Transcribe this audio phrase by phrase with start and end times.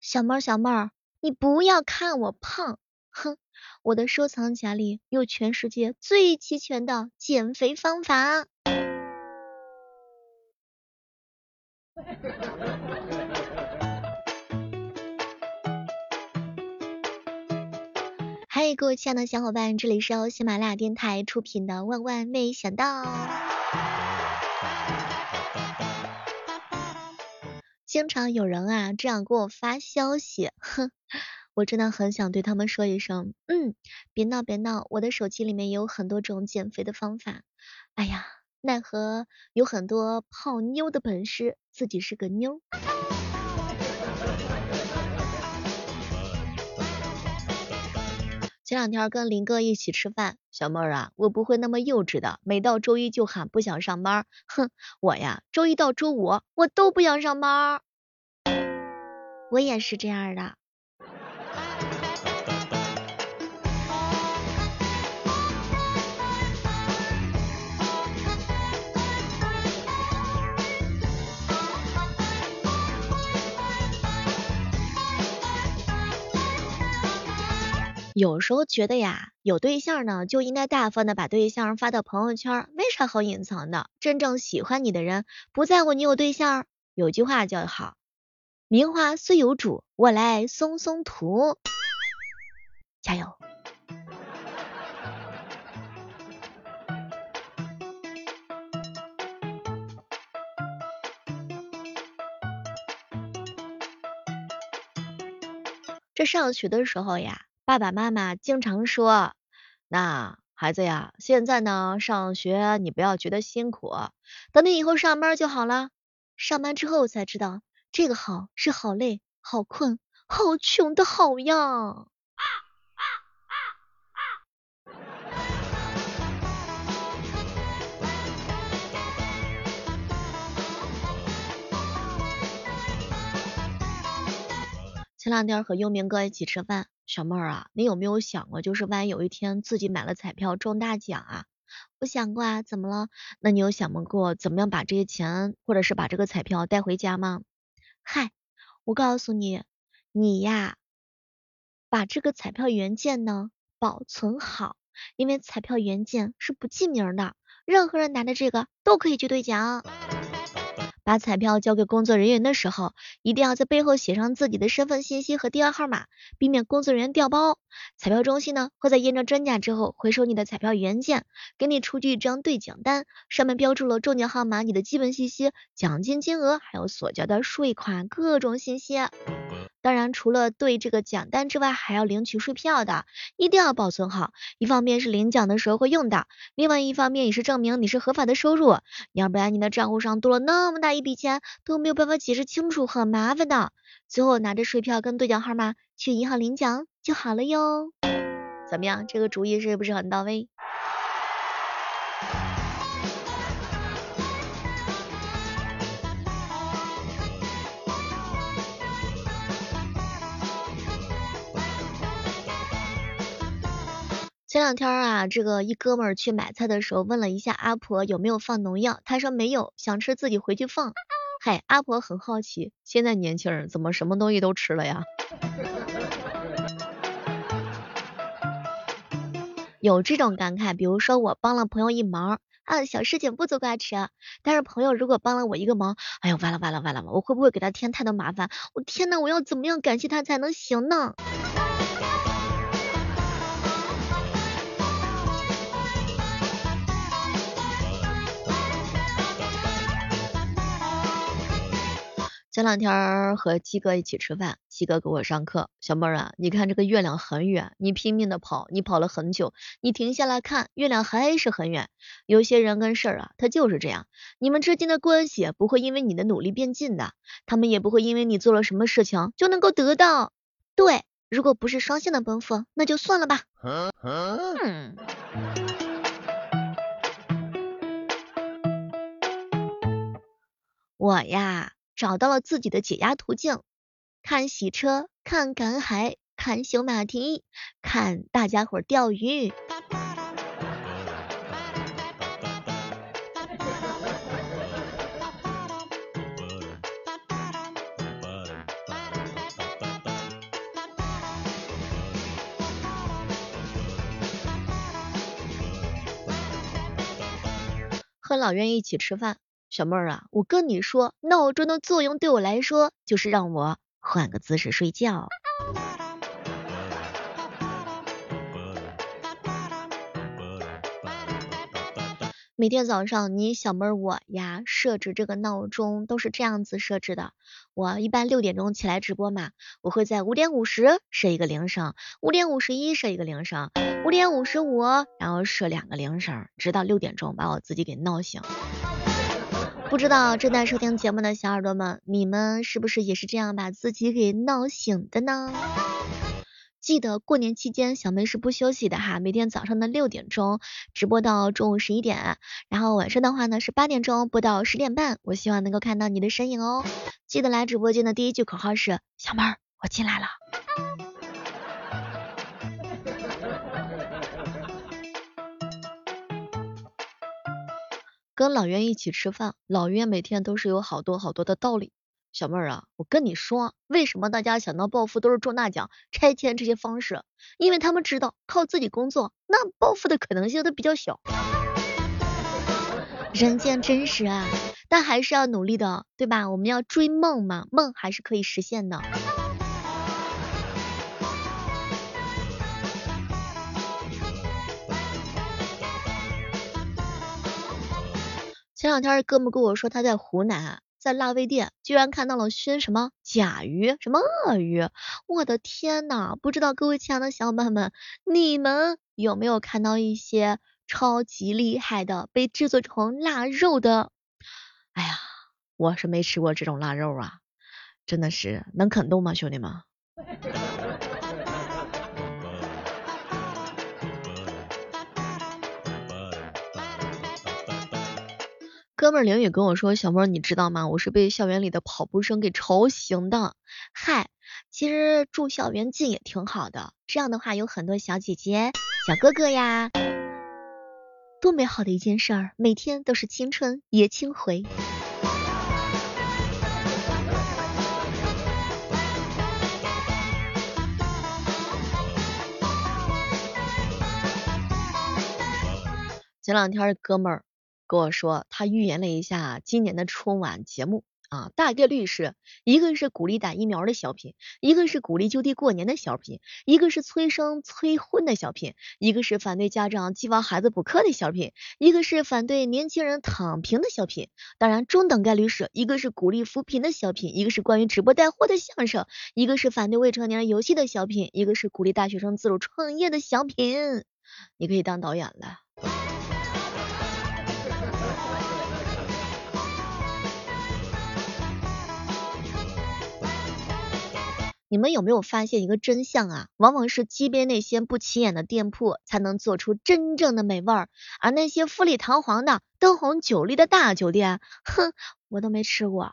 [0.00, 2.78] 小妹儿小妹儿，你不要看我胖，
[3.10, 3.36] 哼，
[3.82, 8.46] 我的收藏夹里有全世界最齐全的减肥方法。
[18.48, 23.04] 嗨，各位亲爱的小伙伴，这里是由喜马拉雅电台出品的《万万没想到》。
[27.90, 30.92] 经常有人啊这样给我发消息，哼，
[31.54, 33.74] 我真的很想对他们说一声，嗯，
[34.14, 37.42] 别闹别闹，我的手机里面有很多种减肥的方法。
[37.96, 38.24] 哎呀，
[38.60, 42.60] 奈何有很多泡妞的本事，自己是个妞。
[48.70, 54.26] 前两天跟林哥一起吃饭，小妹儿啊，我不会那么幼稚的，每到周一就喊不想上班。
[54.46, 54.70] 哼，
[55.00, 57.80] 我呀，周一到周五我都不想上班。
[59.50, 60.59] 我也是这样的。
[78.20, 83.88] 有时候觉得呀，有对象呢就应该大方的把对象发到朋友圈，没啥好隐藏的。
[83.98, 86.66] 真正喜欢你的人不在乎你有对象。
[86.92, 87.94] 有句话叫好，
[88.68, 91.56] 名花虽有主，我来松松图。
[93.00, 93.38] 加油！
[106.14, 107.46] 这上学的时候呀。
[107.70, 109.32] 爸爸妈妈经常说，
[109.86, 113.92] 那孩子呀，现在呢上学你不要觉得辛苦，
[114.50, 115.90] 等你以后上班就好了。
[116.36, 122.06] 上班之后才知道，这个好是好累、好困、好穷的好呀。
[135.16, 136.88] 前两天和幽冥哥一起吃饭。
[137.10, 141.44] 小妹儿啊，你有没有想过，就是万一有一天自己买了彩票中大奖啊？
[141.98, 143.08] 我想过啊，怎么了？
[143.40, 147.40] 那你有想过怎么样把这些钱，或者是把这个彩票带回家吗？
[148.04, 148.30] 嗨，
[148.84, 149.64] 我告诉你，
[150.12, 150.76] 你呀，
[151.88, 153.50] 把这个彩票原件呢
[153.80, 154.76] 保存好，
[155.16, 157.34] 因为彩票原件是不记名的，
[157.64, 159.82] 任何人拿着这个都可以去兑奖。
[161.04, 166.06] 把彩票交给工作人员的时候，一定要在背后写上自己的身份信息和电话号码，
[166.38, 167.58] 避免工作人员调包。
[167.96, 171.24] 彩票中心呢会在验证真假之后回收你的彩票原件，
[171.58, 178.98] 给你出具一张兑奖单，上面标注了中奖号码、你的基本信息、奖金金额，还有所交的税款各种信息。
[179.82, 184.32] 当然，除了对这个奖单之外，还要领取税票的，一定要保存好。
[184.58, 188.76] 一方面是领奖的时候会用到，另外一方面也是证明你是合法的收入。
[189.12, 193.72] 要不然你的账户上多了那么大一笔钱，都没有办法解释清楚，很麻烦的。
[194.06, 197.90] 最后拿着税票跟兑奖号码去银行领奖就好了哟。
[198.68, 200.48] 怎么样，这个主意是不是很到位？
[214.50, 220.92] 前两天啊，这个一哥们儿去买菜的时候，问了一下阿婆有没有放农药，他说没有，想吃自己回去放。
[221.40, 225.04] 嗨，阿婆很好奇，现在年轻人怎么什么东西都吃了呀？
[229.80, 234.08] 有这种感慨，比如说我帮了朋友一忙啊，小事情不足挂齿，
[234.42, 238.50] 但是朋友如果帮了我一个忙，哎呦完了完了完了，我会不会给他添太多麻烦？
[238.74, 241.14] 我天呐，我要怎么样感谢他才能行呢？
[252.60, 255.70] 前两天和鸡哥一起吃饭，鸡哥给我上课。
[255.80, 261.88] 小妹儿啊，你看这个月亮很远，你拼命的跑，你跑了很久，你停下来看，月亮还是很远。
[262.26, 264.06] 有些人跟事儿啊，他就是这样。
[264.38, 267.14] 你们之间的关系不会因为你的努力变近的，
[267.46, 270.34] 他们也不会因为你做了什么事情就能够得到。
[270.76, 273.40] 对，如果不是双向的奔赴，那就算了吧。
[274.02, 274.96] 嗯。
[280.98, 281.72] 我呀。
[282.00, 283.60] 找到了自己的解压途径，
[284.22, 287.44] 看洗车，看赶海，看修马蹄，
[287.82, 289.52] 看大家伙钓鱼。
[308.18, 309.36] 和老袁一起吃饭，
[309.80, 315.26] 小妹儿啊，我跟你说，闹钟的作用对我来说就是让我换个姿势睡觉。
[322.56, 327.30] 每天早上，你小妹儿我呀设置这个闹钟都是这样子设置的。
[327.72, 329.48] 我一般六点钟起来直播嘛，
[329.80, 333.70] 我会在五点五十设一个铃声，五点五十一设一个铃声，
[334.04, 334.82] 五点五十五
[335.18, 338.42] 然后设两个铃声，直到六点钟把我自己给闹醒。
[339.90, 345.52] 不知道正在收听节目的小耳朵们，你们是不是也是这样把自己给闹醒的呢？
[346.80, 350.60] 记得过年期间小妹是不休息的哈，每天早上的六点钟
[350.94, 352.38] 直播到中午十一点，
[352.68, 356.84] 然后晚上的话呢是八点钟播到十点半，我希望能够看到你的身影哦。
[357.26, 360.26] 记得来直播间的第一句口号是小妹儿，我进来了。
[368.40, 371.92] 跟老袁一起吃饭，老袁每天都是有好多好多的道理。
[372.32, 377.22] 小妹儿啊，我跟你说，为什么大家想到暴富都是中大奖、拆迁这些方式？
[377.58, 381.20] 因为他们知道靠自己工作，那暴富的可能性都比较小。
[383.34, 384.46] 人间真实啊，
[384.88, 386.48] 但还是要努力的，对吧？
[386.48, 389.02] 我们要追梦嘛，梦还是可以实现的。
[398.80, 400.80] 前两天哥们跟我说他在湖南。
[400.98, 404.88] 在腊味店居然看到了熏什么甲鱼，什么鳄鱼，
[405.26, 406.34] 我的天呐！
[406.40, 407.92] 不知道各位亲爱的小伙伴们，
[408.24, 414.12] 你们有没有看到一些超级厉害的被制作成腊肉的？
[414.92, 415.18] 哎呀，
[415.76, 417.40] 我是没吃过这种腊肉啊，
[418.06, 419.72] 真的是能啃动吗，兄弟们？
[429.00, 430.86] 哥们儿凌宇跟我说：“小妹，你知道吗？
[430.86, 433.54] 我是被校园里的跑步声给吵醒的。
[433.94, 434.28] 嗨，
[434.70, 438.72] 其实住校园近也挺好的，这样的话有很多小姐姐、
[439.06, 439.88] 小哥哥呀，
[441.40, 444.64] 多美好的一件事儿，每天都是青春也青回。”
[456.42, 457.42] 前两天哥们儿。
[457.90, 471.50] 跟我说，他预言了一下今年的春晚节目啊，大概率是一个是鼓励打疫苗的小品，一个是鼓励就地过年的小品，一个是催生催婚的小品，一个是反对家长寄望孩子补课的小品，
[471.80, 474.28] 一个是反对年轻人躺平的小品。
[474.56, 484.04] 当然，中等概率是一个是鼓励扶贫的小品，一个是关于直播带货的相声，一个是反对未成年人游戏的小品，一个是鼓励大学生自主创业的小品。
[484.58, 485.99] 你可以当导演了。
[494.72, 496.46] 你们有没有发现一个真相啊？
[496.56, 500.88] 往往是街边那些不起眼的店铺才能做出真正的美味儿，
[501.18, 504.92] 而那些富丽堂皇的、灯红酒绿的大酒店，哼，
[505.28, 506.12] 我都没吃过。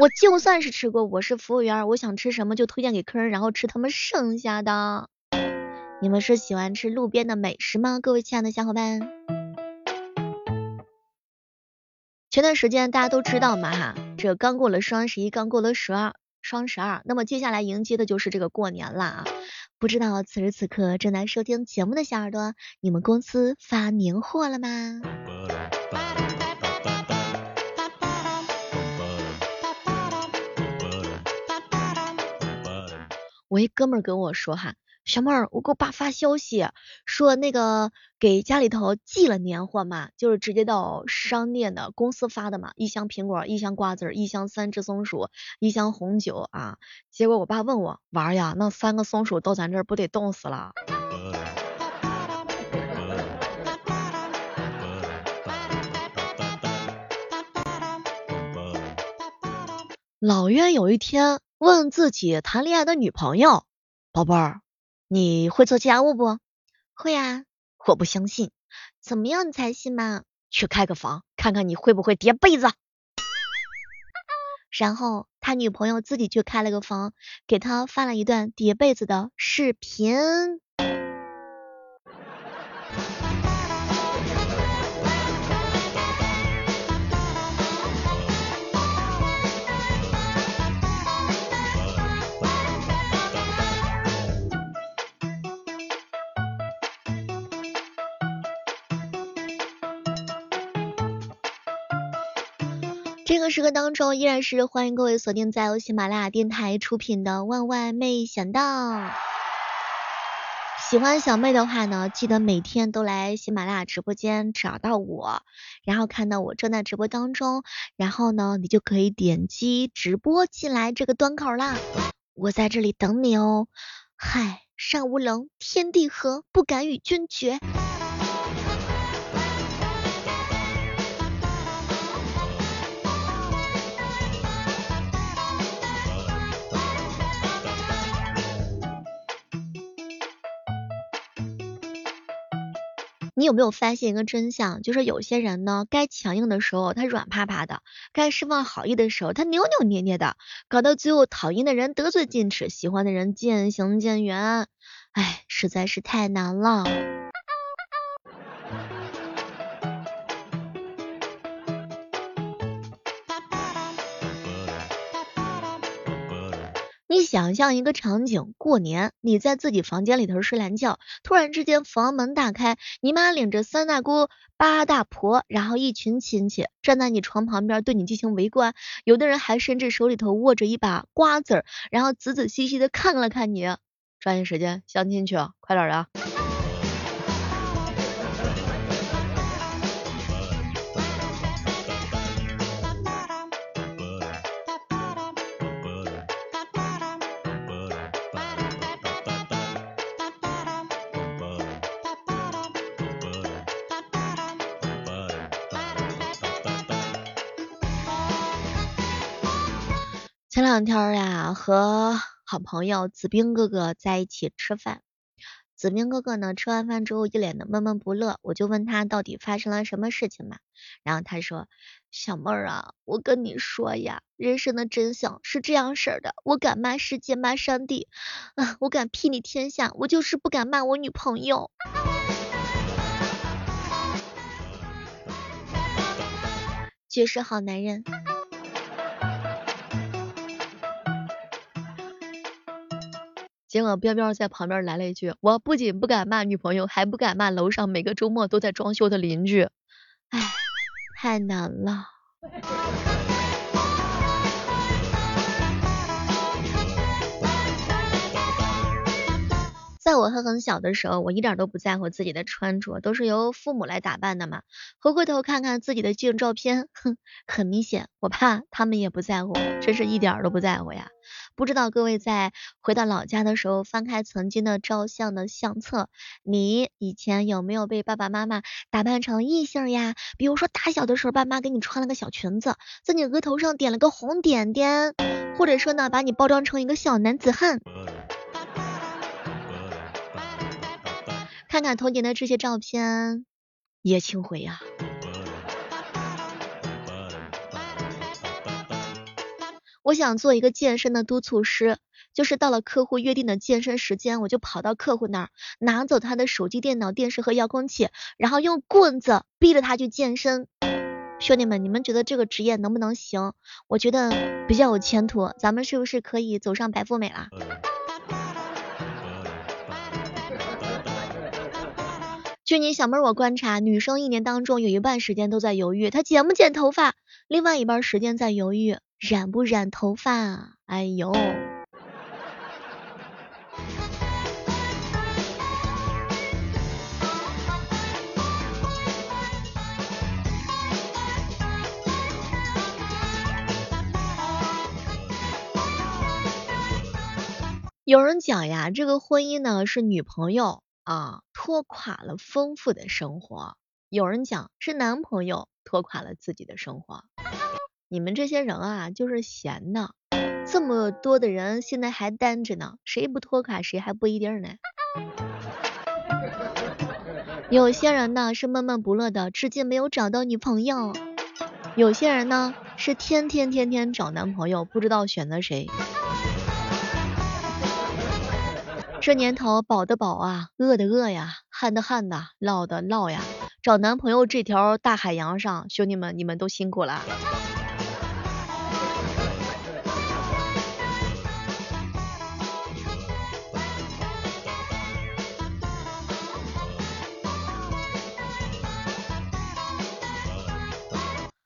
[0.00, 5.08] 我就算是吃过，我是服务员，我想吃什么就推荐给客人，然后吃他们剩下的。
[6.00, 7.98] 你们是喜欢吃路边的美食吗？
[7.98, 9.00] 各位亲爱的小伙伴。
[12.30, 16.14] 前段时间大家都知道嘛哈，这刚过了双十一，刚过了十二。
[16.48, 19.24] 双十二，那么接下来迎接的就是这个过年了啊！
[19.78, 25.02] 不知道此时此刻正在收听节目的小耳朵，你们公司发年货了吗？
[33.48, 34.72] 我一哥们儿跟我说哈。
[35.08, 36.68] 小妹儿，我给我爸发消息
[37.06, 46.76] 说那个给家里头寄了年货嘛，就是直接到商店的公司发的嘛，一箱苹果，一箱瓜子，一箱三只松鼠，一箱红酒啊。
[47.10, 50.72] 结果我爸问我娃儿呀，那三个松鼠到咱这儿不得冻死了？
[60.20, 63.64] 老冤有一天问自己谈恋爱的女朋友，
[64.12, 64.60] 宝贝儿。
[65.10, 66.38] 你会做家务不？
[66.92, 67.44] 会啊，
[67.86, 68.50] 我不相信。
[69.00, 70.22] 怎么样你才信嘛？
[70.50, 72.70] 去开个房，看看你会不会叠被子。
[74.70, 77.14] 然后他女朋友自己去开了个房，
[77.46, 80.18] 给他发了一段叠被子的视频。
[103.28, 108.62] 这个时刻当中，依然是欢迎各位锁定在由喜马拉雅电台出品的《万万没想到》。
[110.88, 115.42] 喜欢小妹的话呢，记得每天都来喜马拉雅直播间找到我，
[115.84, 117.64] 然后看到我正在直播当中，
[117.98, 121.76] 然后呢，你就可以点击直播进来这个端口啦。
[122.32, 123.68] 我在这里等你哦。
[124.16, 127.58] 嗨，山无棱，天地合，不敢与君绝。
[143.38, 144.82] 你有没有发现一个真相？
[144.82, 154.66] 就是有些人呢，该强硬的时候他软趴趴的，该释放好意的时候他扭扭捏捏的，搞到最后讨厌的人得寸进尺，喜欢的人渐行渐远，
[155.12, 156.84] 哎，实在是太难了。
[167.28, 178.72] 想象一个场景，过年你在自己房间里头睡懒觉，突然之间房门大开，你妈领着三大姑八大婆，然后一群亲戚站在你床旁边对你进行围观，
[179.04, 183.76] 有的人还甚至手里头握着一把瓜子儿，然后仔仔细细的看了看你，
[184.18, 186.57] 抓紧时间相亲去，快点的。
[210.58, 215.02] 前两天呀，和好朋友子兵哥哥在一起吃饭。
[215.76, 220.56] 子兵哥哥呢，吃完饭之后一脸的闷闷不乐，我就问他到底发生了什么事情嘛。
[221.04, 221.68] 然后他说
[222.10, 226.34] ：“小妹儿啊，我跟你说呀，人生的真相是这样式的。
[226.42, 228.08] 我敢骂世界，骂上帝，
[228.56, 231.70] 啊，我敢睥睨天下，我就是不敢骂我女朋友。”
[237.08, 238.02] 绝世好男人。
[243.78, 249.68] 结果彪彪在旁边来了一句：“我不仅不敢骂女朋友，还不敢骂楼上每个周末都在装修的邻居。”
[250.30, 250.40] 唉，
[251.16, 252.17] 太难了。
[260.08, 264.62] 在我还很小的时候，我一点都不在乎自己的穿着，都是由父母来打扮的嘛。
[265.00, 271.08] 回过头看看自己的旧照片，哼，很明显，我怕他们也不在乎，真是一点都不在乎呀。
[271.56, 276.08] 不知道各位在回到老家的时候，翻开曾经的照相的相册，
[276.42, 280.14] 你以前有没有被爸爸妈妈打扮成异性呀？
[280.38, 285.14] 比如说大小的时候，爸妈给你穿了个小裙子，在你额头上点了个红点点，
[285.58, 287.78] 或者说呢，把你包装成一个小男子汉。
[291.78, 293.46] 看看童年的这些照片，
[294.02, 294.80] 也清回呀。
[300.02, 301.98] 我想做一个健身的督促师，
[302.34, 308.08] 就是到了客户约定的健身时间，我就跑到客户那儿，拿走他的手机、电脑、电视和遥控器，
[308.38, 310.66] 然后用棍子逼着他去健身。
[311.38, 313.52] 兄弟们，你们觉得这个职业能不能行？
[313.86, 317.46] 我觉得比较有前途，咱们是不是可以走上白富美了？
[322.68, 327.14] 据你小妹我观察，女生一年当中有一半时间都在犹豫，她剪不剪头发，
[327.46, 330.76] 另外一半时间在犹豫染不染头发。
[330.84, 331.32] 哎呦，
[348.04, 350.82] 有人讲呀，这个婚姻呢是女朋友。
[351.08, 353.78] 啊，拖垮了丰富的生活。
[354.10, 357.24] 有人讲是男朋友拖垮了自己的生活。
[358.08, 360.10] 你们这些人啊，就是闲的。
[360.66, 364.68] 这么多的人现在还单着呢，谁不拖垮谁还不一定呢。
[367.70, 371.14] 有些人呢是闷闷不乐的，至今没有找到女朋友。
[371.96, 375.86] 有些人呢是天天天天找男朋友，不知道选择谁。
[379.20, 383.42] 这年头，饱的饱啊，饿的饿呀，旱的旱呐，涝的涝呀。
[383.82, 387.22] 找男朋友这条大海洋上，兄弟们，你们都辛苦了。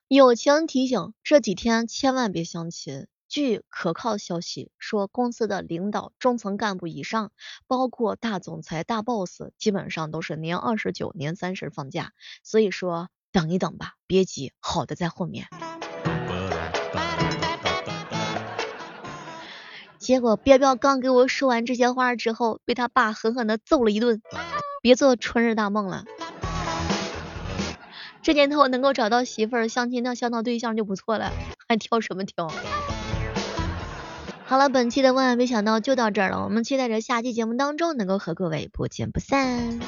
[0.08, 3.06] 友情提醒：这几天千万别相亲。
[3.32, 7.32] 据可靠消息说，公司的领导、中层干部以上，
[7.66, 12.12] 包括大总裁、大 boss，基本上都是年二十九、年三十放假。
[12.42, 15.46] 所以说，等一等吧，别急，好的在后面。
[19.98, 24.20] 结果彪彪刚给我说完这些话之后，被他爸狠狠的揍了一顿。
[24.82, 26.04] 别做春日大梦了。
[28.20, 31.32] 这年头能够找到媳妇儿，相亲那相到对象就不错了，
[31.66, 32.52] 还挑什么挑？
[34.52, 39.80] 好了，本期的万万没想到就到这儿了，我们期待着下期节目当中能够和各位不见不散。